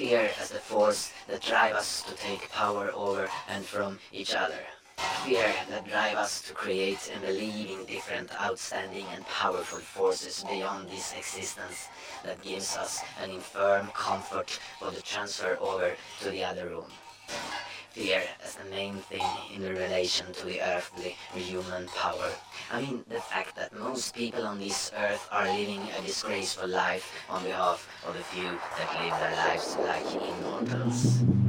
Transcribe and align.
Fear 0.00 0.30
as 0.40 0.48
the 0.48 0.58
force 0.58 1.12
that 1.28 1.42
drive 1.42 1.74
us 1.74 2.02
to 2.04 2.14
take 2.14 2.50
power 2.50 2.90
over 2.94 3.28
and 3.50 3.62
from 3.62 3.98
each 4.14 4.34
other. 4.34 4.62
Fear 5.26 5.52
that 5.68 5.86
drive 5.86 6.16
us 6.16 6.40
to 6.48 6.54
create 6.54 7.12
and 7.12 7.20
believe 7.20 7.68
in 7.68 7.84
different 7.84 8.30
outstanding 8.40 9.04
and 9.12 9.26
powerful 9.26 9.78
forces 9.78 10.42
beyond 10.48 10.88
this 10.88 11.12
existence 11.12 11.88
that 12.24 12.40
gives 12.42 12.78
us 12.78 13.02
an 13.22 13.28
infirm 13.28 13.88
comfort 13.88 14.58
for 14.78 14.90
the 14.90 15.02
transfer 15.02 15.58
over 15.60 15.92
to 16.22 16.30
the 16.30 16.44
other 16.44 16.64
room. 16.70 16.90
Fear 17.90 18.22
as 18.44 18.54
the 18.54 18.64
main 18.70 18.94
thing 18.94 19.26
in 19.52 19.62
relation 19.62 20.32
to 20.34 20.46
the 20.46 20.60
earthly 20.62 21.16
human 21.34 21.86
power. 21.88 22.30
I 22.70 22.82
mean 22.82 23.04
the 23.08 23.20
fact 23.20 23.56
that 23.56 23.76
most 23.76 24.14
people 24.14 24.46
on 24.46 24.60
this 24.60 24.92
earth 24.96 25.28
are 25.32 25.46
living 25.46 25.82
a 25.98 26.02
disgraceful 26.02 26.68
life 26.68 27.10
on 27.28 27.42
behalf 27.42 27.88
of 28.06 28.16
the 28.16 28.22
few 28.22 28.44
that 28.78 29.02
live 29.02 29.18
their 29.18 29.36
lives 29.36 29.76
like 29.80 30.06
immortals. 30.14 31.39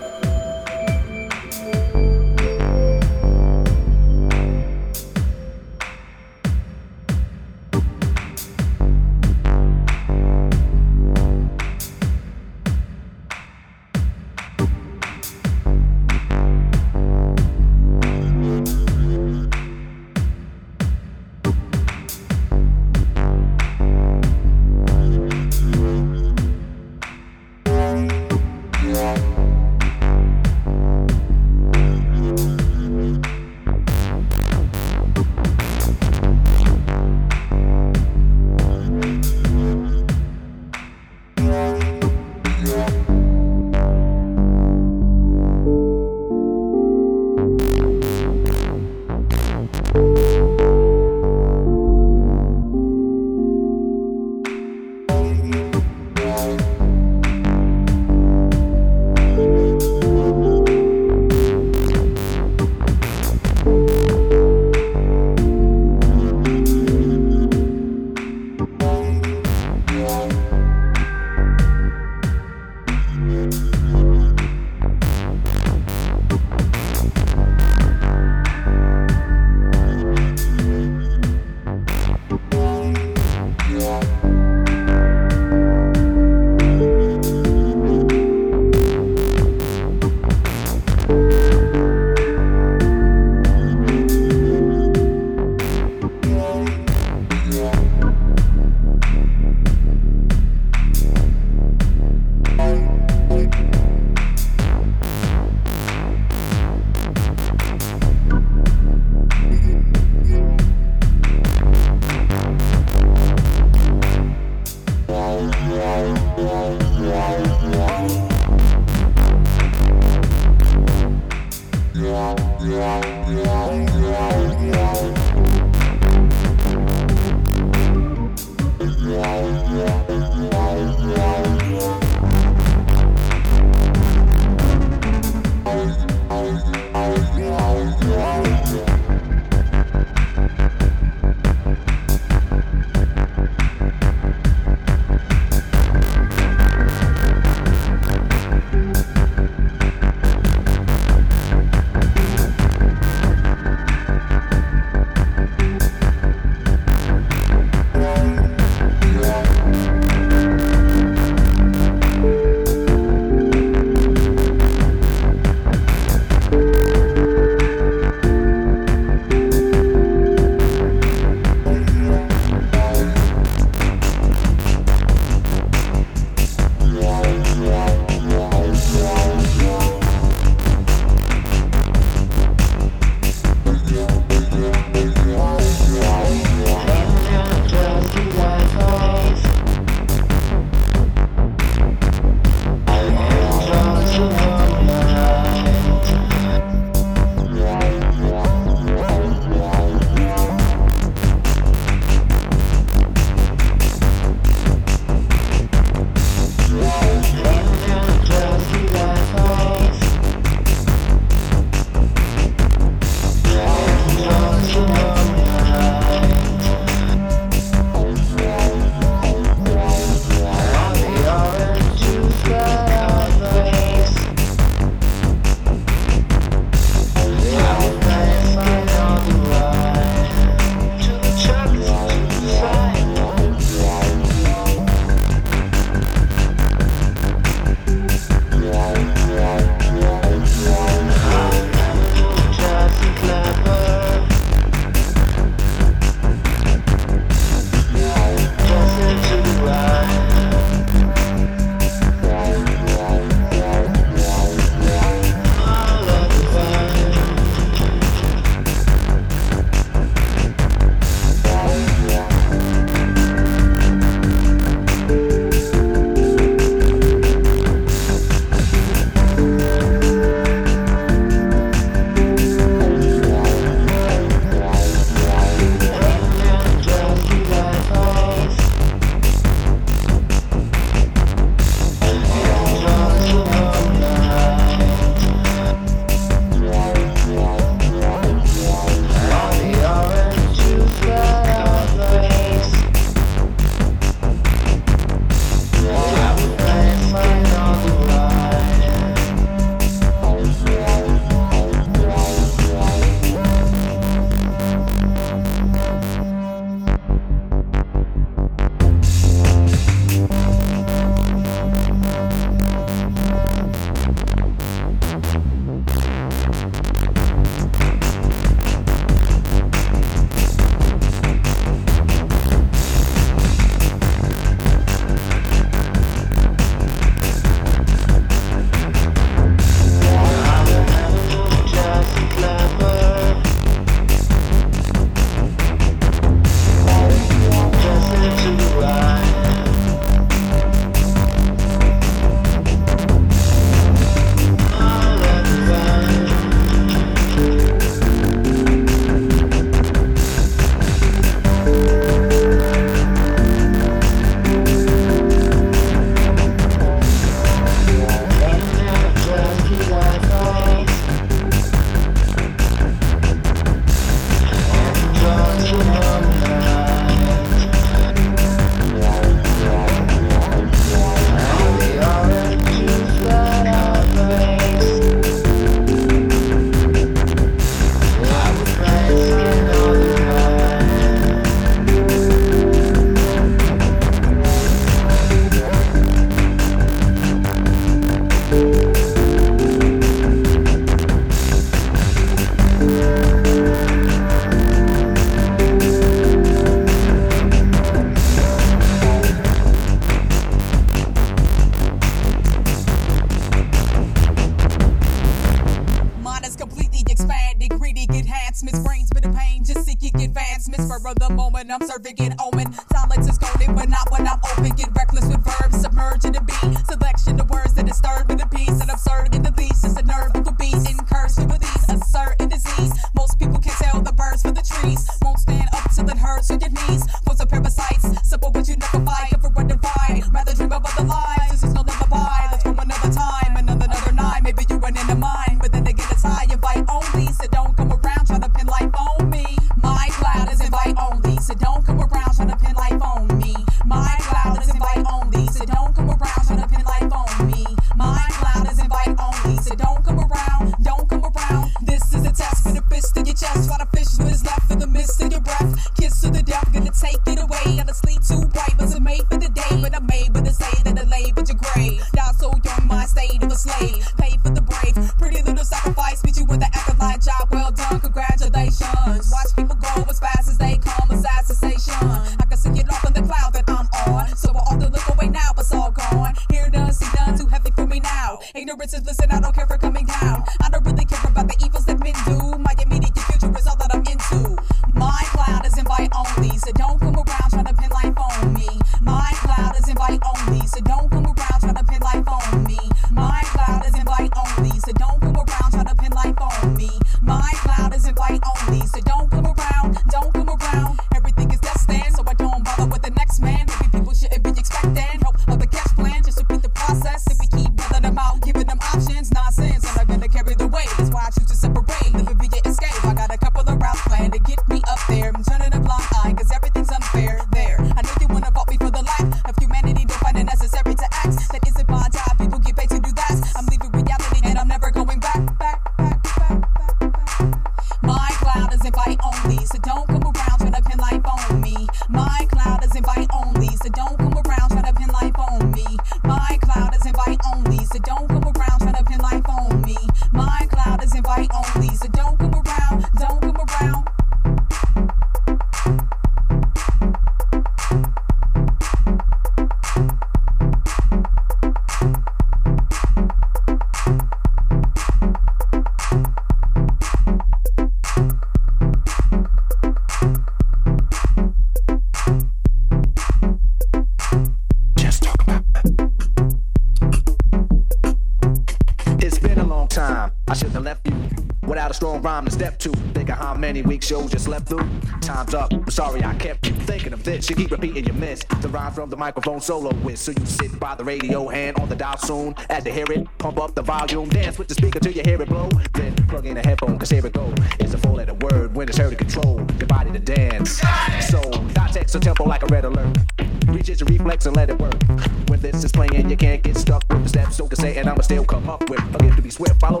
slept 574.51 574.67
through? 574.67 574.89
Time's 575.21 575.53
up. 575.53 575.71
I'm 575.71 575.89
sorry 575.89 576.21
I 576.25 576.33
kept 576.33 576.67
you 576.67 576.73
thinking 576.73 577.13
of 577.13 577.23
this. 577.23 577.49
You 577.49 577.55
keep 577.55 577.71
repeating 577.71 578.03
your 578.03 578.15
miss. 578.15 578.43
The 578.59 578.67
rhyme 578.67 578.91
from 578.91 579.09
the 579.09 579.15
microphone 579.15 579.61
solo 579.61 579.93
with. 580.03 580.19
So 580.19 580.33
you 580.33 580.45
sit 580.45 580.77
by 580.77 580.93
the 580.95 581.05
radio 581.05 581.47
hand 581.47 581.77
on 581.77 581.87
the 581.87 581.95
dial 581.95 582.17
soon. 582.17 582.53
As 582.69 582.85
you 582.85 582.91
hear 582.91 583.09
it, 583.11 583.25
pump 583.37 583.59
up 583.59 583.75
the 583.75 583.81
volume. 583.81 584.27
Dance 584.27 584.57
with 584.57 584.67
the 584.67 584.73
speaker 584.73 584.99
till 584.99 585.13
you 585.13 585.21
hear 585.23 585.41
it 585.41 585.47
blow. 585.47 585.69
Then 585.93 586.13
plug 586.27 586.45
in 586.47 586.57
a 586.57 586.61
headphone, 586.61 586.99
cause 586.99 587.09
here 587.09 587.25
it 587.25 587.31
go. 587.31 587.53
It's 587.79 587.93
a 587.93 587.97
full 587.97 588.15
letter 588.15 588.33
word 588.33 588.75
when 588.75 588.89
it's 588.89 588.97
heard 588.97 589.11
to 589.11 589.15
control. 589.15 589.65
Your 589.79 589.87
body 589.87 590.11
to 590.11 590.19
dance. 590.19 590.81
So, 591.29 591.39
dot 591.71 591.93
text 591.93 592.15
a 592.15 592.19
tempo 592.19 592.43
like 592.43 592.63
a 592.63 592.67
red 592.67 592.83
alert. 592.83 593.19
Reach 593.67 593.87
your 593.87 593.97
reflex 594.05 594.47
and 594.47 594.55
let 594.57 594.69
it 594.69 594.77
work. 594.79 595.01
When 595.47 595.61
this 595.61 595.81
is 595.85 595.93
playing, 595.93 596.29
you 596.29 596.35
can't 596.35 596.61
get 596.61 596.75
stuck 596.75 597.07
with 597.09 597.23
the 597.23 597.29
steps. 597.29 597.55
So 597.55 597.67
can 597.67 597.77
say, 597.77 597.95
and 597.97 598.09
I'ma 598.09 598.21
still 598.21 598.43
come 598.43 598.69
up 598.69 598.89
with. 598.89 598.99
Again, 599.15 599.33
to 599.37 599.41
be 599.41 599.49
swift, 599.49 599.79
follow 599.79 600.00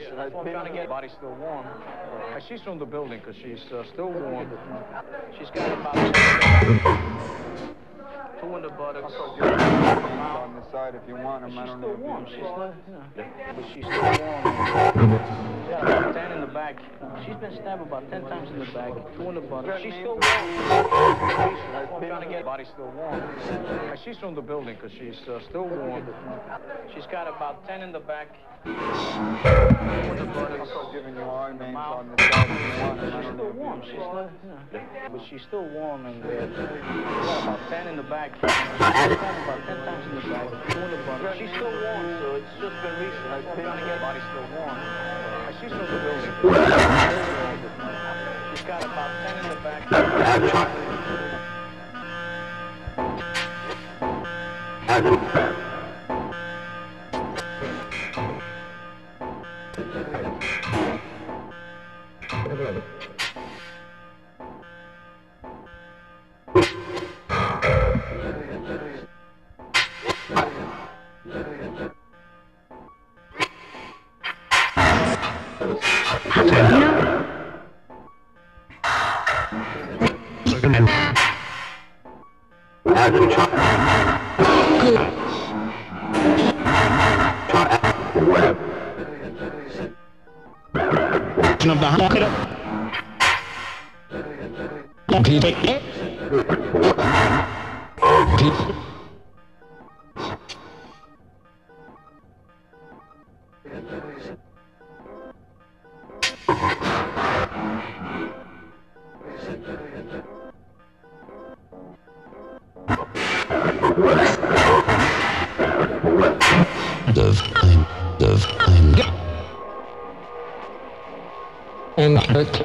just 0.00 0.10
been 0.10 0.18
recent. 0.18 0.34
That's 0.34 0.34
what 0.34 0.46
I'm 0.46 0.52
trying 0.52 0.72
to 0.72 0.78
get. 0.78 0.88
Body's 0.88 1.12
still 1.16 1.34
warm. 1.34 1.66
She's 2.48 2.60
from 2.62 2.78
the 2.78 2.86
building 2.86 3.20
because 3.20 3.36
she's 3.36 3.60
uh, 3.72 3.84
still 3.92 4.10
warm. 4.10 4.50
She's 5.38 5.50
got 5.50 5.78
about 5.78 7.46
10 8.60 8.66
in 8.66 8.68
the 8.68 8.68
back. 8.68 8.68
Two 8.68 8.68
in 8.68 8.68
the 8.68 8.68
buttocks. 8.70 9.04
I'm 9.04 9.10
still 9.10 9.36
giving 9.36 9.58
you 9.58 9.64
our 9.64 9.96
names 9.96 10.20
on 10.20 10.54
the 10.56 10.64
side 10.72 10.94
if 10.94 11.02
you 11.08 11.14
want 11.16 11.42
them. 11.42 11.58
I 11.58 11.62
She's 11.64 11.70
don't 11.70 11.80
still 11.80 11.96
know. 11.96 12.04
warm. 12.04 12.26
She's 12.26 12.34
still, 12.36 12.74
you 12.86 12.92
know, 12.92 13.02
but 13.56 13.64
she's 13.74 13.84
still 13.84 14.02
warm. 14.02 14.42
She's 15.60 15.70
got 15.70 15.82
about 15.86 16.14
10 16.14 16.32
in 16.32 16.40
the 16.40 16.46
back. 16.52 16.76
She's 17.24 17.36
been 17.36 17.54
stabbed 17.54 17.82
about 17.82 18.10
10 18.10 18.22
times 18.22 18.50
in 18.50 18.58
the 18.58 18.64
back. 18.66 18.92
Two 19.16 19.28
in 19.28 19.34
the 19.34 19.40
buttocks. 19.40 19.82
She's 19.82 19.94
still 19.94 20.18
warm. 20.18 20.20
That's 20.20 21.90
what 21.90 22.02
I'm 22.02 22.08
trying 22.08 22.22
to 22.22 22.28
get. 22.28 22.44
Body's 22.44 22.68
still 22.74 22.90
warm. 22.90 23.22
She's 24.04 24.16
from 24.18 24.34
the 24.34 24.42
building 24.42 24.74
because 24.76 24.92
she's 24.98 25.16
uh, 25.28 25.40
still 25.48 25.66
warm. 25.68 26.06
She's 26.94 27.06
got 27.06 27.28
about 27.28 27.66
10 27.68 27.82
in 27.82 27.92
the 27.92 28.00
back. 28.00 28.28
Two 28.64 28.70
in 28.72 28.76
the 28.76 28.82
I'm 30.20 30.34
buttocks. 30.34 30.68
still 30.68 30.92
giving 30.92 31.14
you 31.16 31.22
our 31.22 31.52
names 31.54 31.76
on 31.76 32.10
the 32.14 32.22
side 32.22 32.50
if 32.50 32.60
you 32.60 32.82
want 32.82 33.00
them. 33.00 33.06
I 33.06 33.20
She's 33.20 33.24
don't 33.24 33.34
still 33.34 33.46
know. 33.54 33.60
warm. 33.60 33.80
She's 33.82 33.90
still, 33.92 34.30
you 34.44 34.48
know, 34.50 35.08
but 35.12 35.20
she's 35.30 35.42
still 35.48 35.64
warm 35.70 36.04
and 36.06 36.22
uh, 36.24 36.28
she's 36.28 36.56
got 36.56 37.42
about 37.42 37.70
10 37.70 37.86
in 37.88 37.96
the 37.96 38.02
back. 38.02 38.32
She's 38.50 39.16
stabbed 39.16 39.38
about 39.44 39.60
10 39.66 39.76
times 39.86 40.04
in 40.06 40.12
the 40.14 40.20
back. 40.30 40.46
Two 40.70 40.80
in 40.80 40.90
the 40.90 40.96
buttocks. 41.06 41.38
She's 41.38 41.50
still 41.50 41.70
warm, 41.70 42.06
so 42.20 42.26
it's 42.36 42.52
just 42.60 42.76
been 42.82 42.96
recent. 42.98 43.24
Trying. 43.54 44.00
Body's 44.00 44.26
still 44.30 44.46
warm. 44.58 44.76
She's 45.60 45.70
the 45.70 45.76
building. 45.78 46.34
She's 48.50 48.64
got 48.66 48.82
about 48.84 49.10
10 49.26 49.38
in 49.38 49.46
the 49.50 49.56
back. 49.62 49.82
Of 76.52 76.80
Divine, 117.14 117.86
divine. 118.18 118.98
And 121.96 122.18
hurt. 122.18 122.56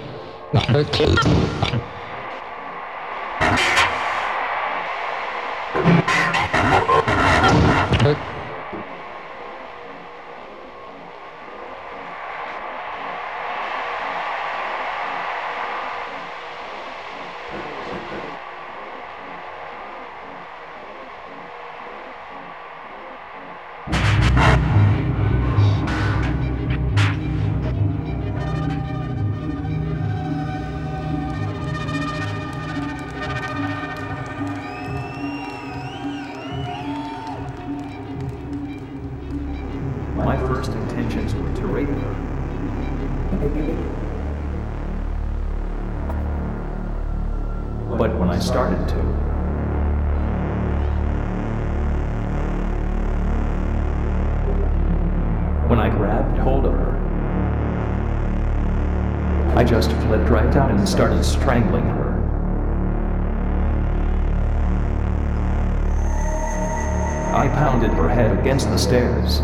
Hurt. 8.02 8.35
My 40.16 40.38
first 40.38 40.72
intentions 40.72 41.36
were 41.36 41.54
to 41.56 41.68
rape 41.68 41.90
her. 41.90 42.16
But 47.98 48.18
when 48.18 48.30
I 48.30 48.40
started 48.40 48.88
to, 48.90 48.96
when 55.68 55.80
I 55.80 55.90
grabbed 55.90 56.38
hold 56.38 56.66
of 56.66 56.74
her, 56.74 56.96
I 59.56 59.64
just 59.64 59.92
flipped 59.92 60.30
right 60.30 60.56
out 60.56 60.72
and 60.72 60.88
started 60.88 61.24
strangling 61.24 61.86
her. 61.86 62.14
I 67.36 67.50
pounded 67.50 67.92
her 67.92 68.08
head 68.10 68.38
against 68.40 68.70
the 68.70 68.78
stairs. 68.78 69.42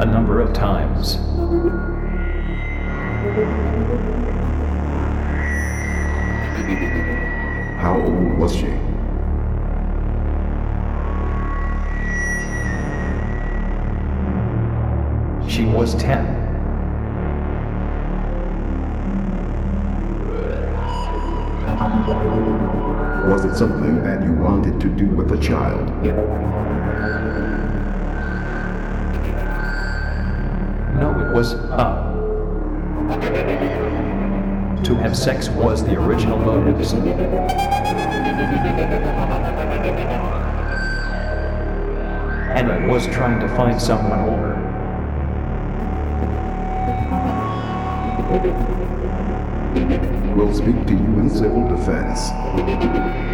A 0.00 0.06
number 0.06 0.40
of 0.40 0.52
times. 0.52 1.16
How 7.80 8.00
old 8.00 8.38
was 8.38 8.54
she? 8.54 8.66
She 15.48 15.64
was 15.64 15.94
10. 15.96 16.39
Something 23.54 24.02
that 24.04 24.22
you 24.24 24.32
wanted 24.32 24.80
to 24.80 24.88
do 24.88 25.06
with 25.06 25.32
a 25.32 25.36
child? 25.36 25.86
No, 30.96 31.10
it 31.20 31.34
was 31.34 31.54
uh 31.54 32.06
To 34.82 34.94
have 34.94 35.16
sex 35.16 35.50
was 35.50 35.84
the 35.84 35.96
original 35.96 36.38
motive. 36.38 36.80
And 42.56 42.72
I 42.72 42.86
was 42.86 43.06
trying 43.08 43.40
to 43.40 43.48
find 43.56 43.80
someone 43.80 44.20
older. 44.20 44.56
We'll 50.34 50.54
speak 50.54 50.86
to 50.86 50.92
you 50.92 51.18
in 51.18 51.28
civil 51.28 51.68
defense. 51.68 53.29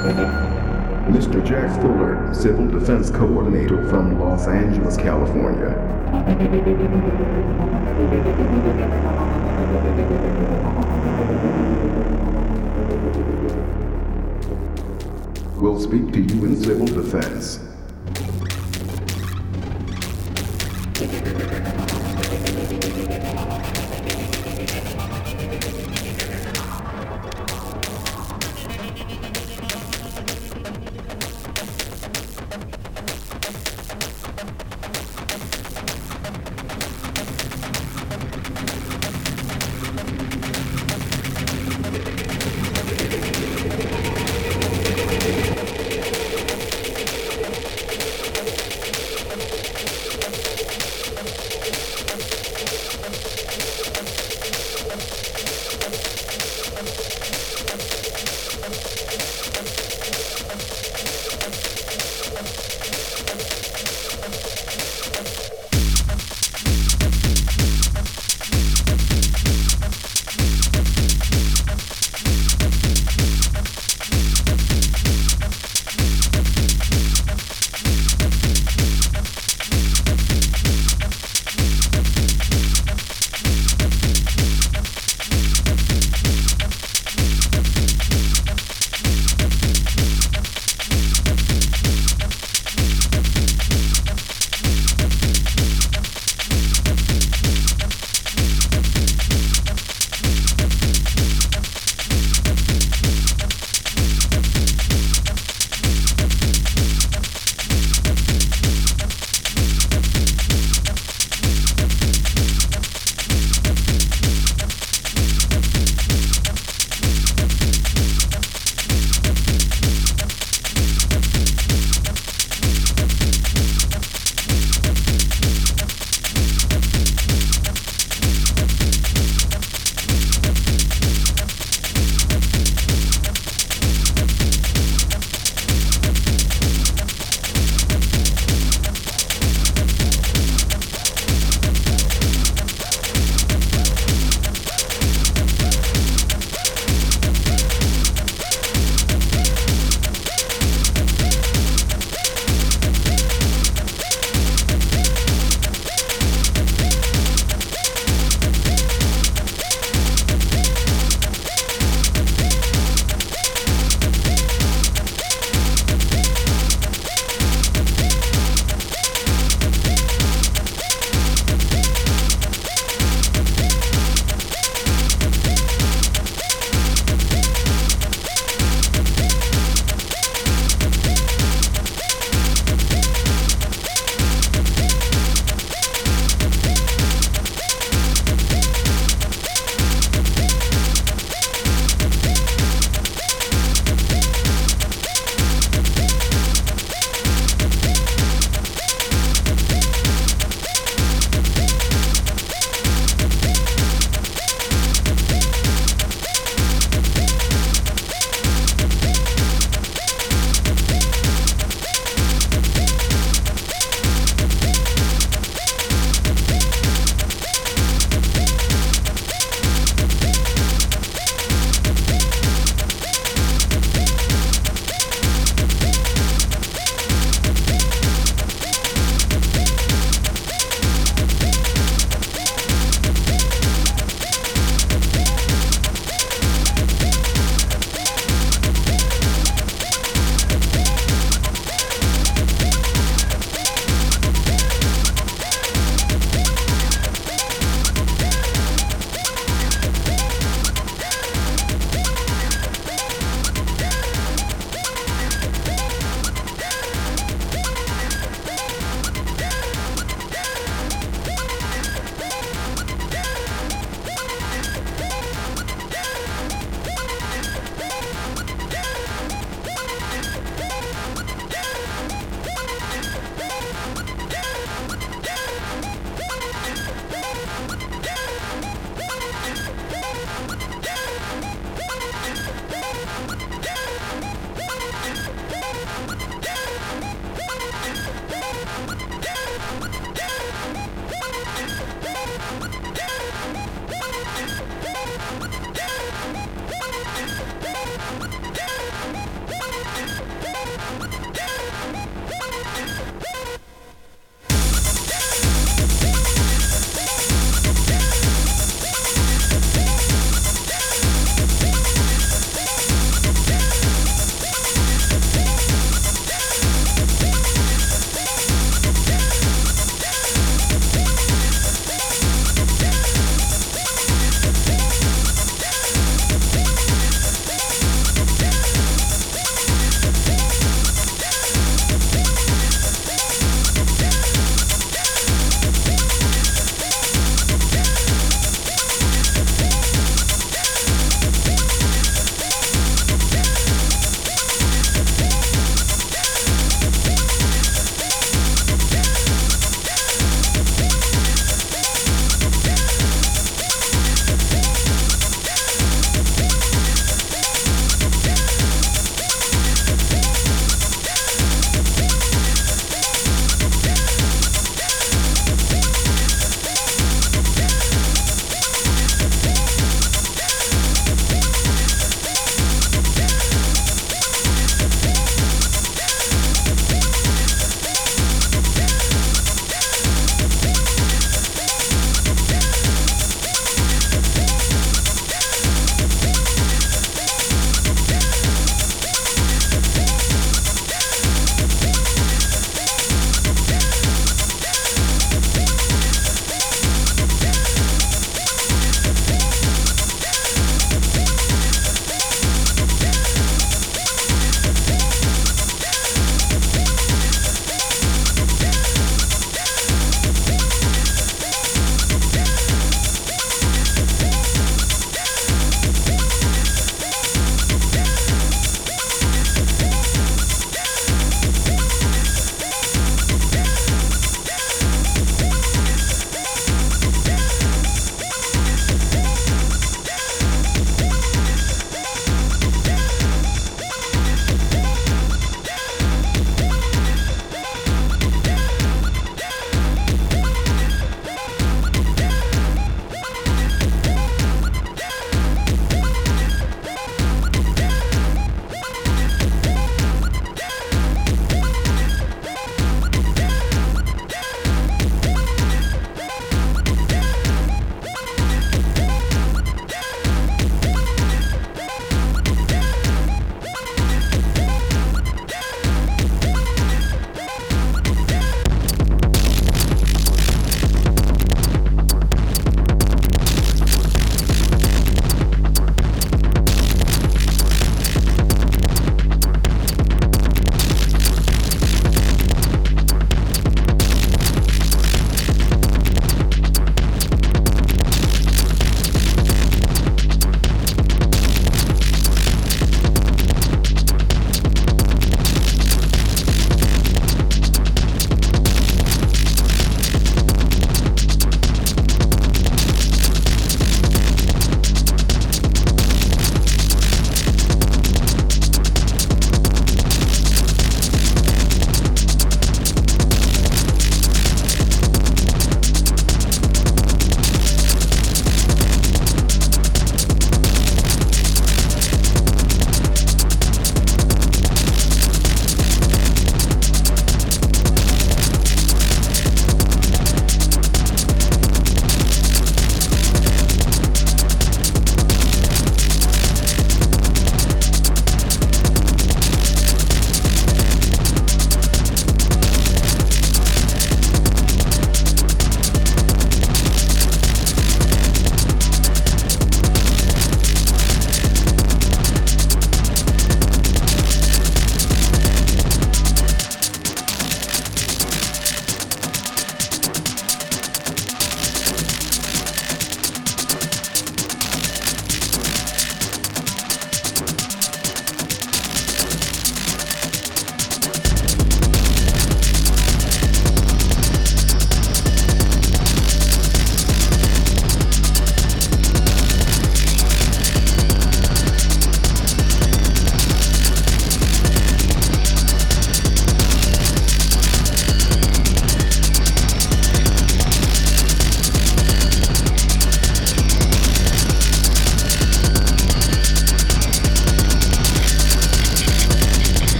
Mr. 0.00 1.44
Jack 1.44 1.80
Fuller, 1.82 2.32
Civil 2.32 2.68
Defense 2.68 3.10
Coordinator 3.10 3.86
from 3.90 4.18
Los 4.18 4.46
Angeles, 4.48 4.96
California. 4.96 5.76
will 15.60 15.78
speak 15.78 16.10
to 16.14 16.20
you 16.20 16.46
in 16.46 16.56
civil 16.56 16.86
defense. 16.86 17.69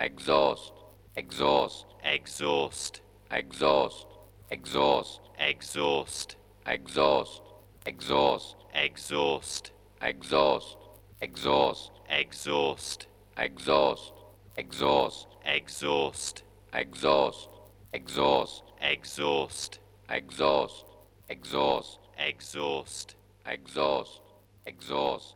exhaust, 0.00 0.72
exhaust, 1.14 1.84
exhaust, 2.02 3.02
exhaust, 3.30 4.06
exhaust, 4.50 5.20
exhaust, 5.38 6.36
exhaust, 6.66 7.42
exhaust, 8.74 9.70
exhaust, 11.20 11.20
exhaust, 11.20 11.90
exhaust, 14.56 14.56
exhaust, 14.56 16.44
exhaust, 16.74 17.38
exhaust, 21.28 21.28
exhaust, 21.28 21.28
exhaust, 21.28 22.18
exhaust, 24.66 25.32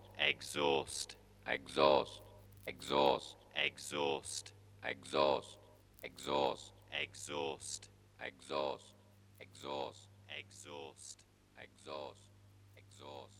exhaust, 1.47 2.21
exhaust, 2.67 3.37
exhaust 3.57 4.54
exhaust, 4.85 5.57
exhaust, 6.03 6.73
exhaust, 6.93 7.89
exhaust, 8.21 8.85
exhaust, 9.41 10.09
exhaust, 10.29 11.19
exhaust, 11.59 12.29
exhaust. 12.77 13.34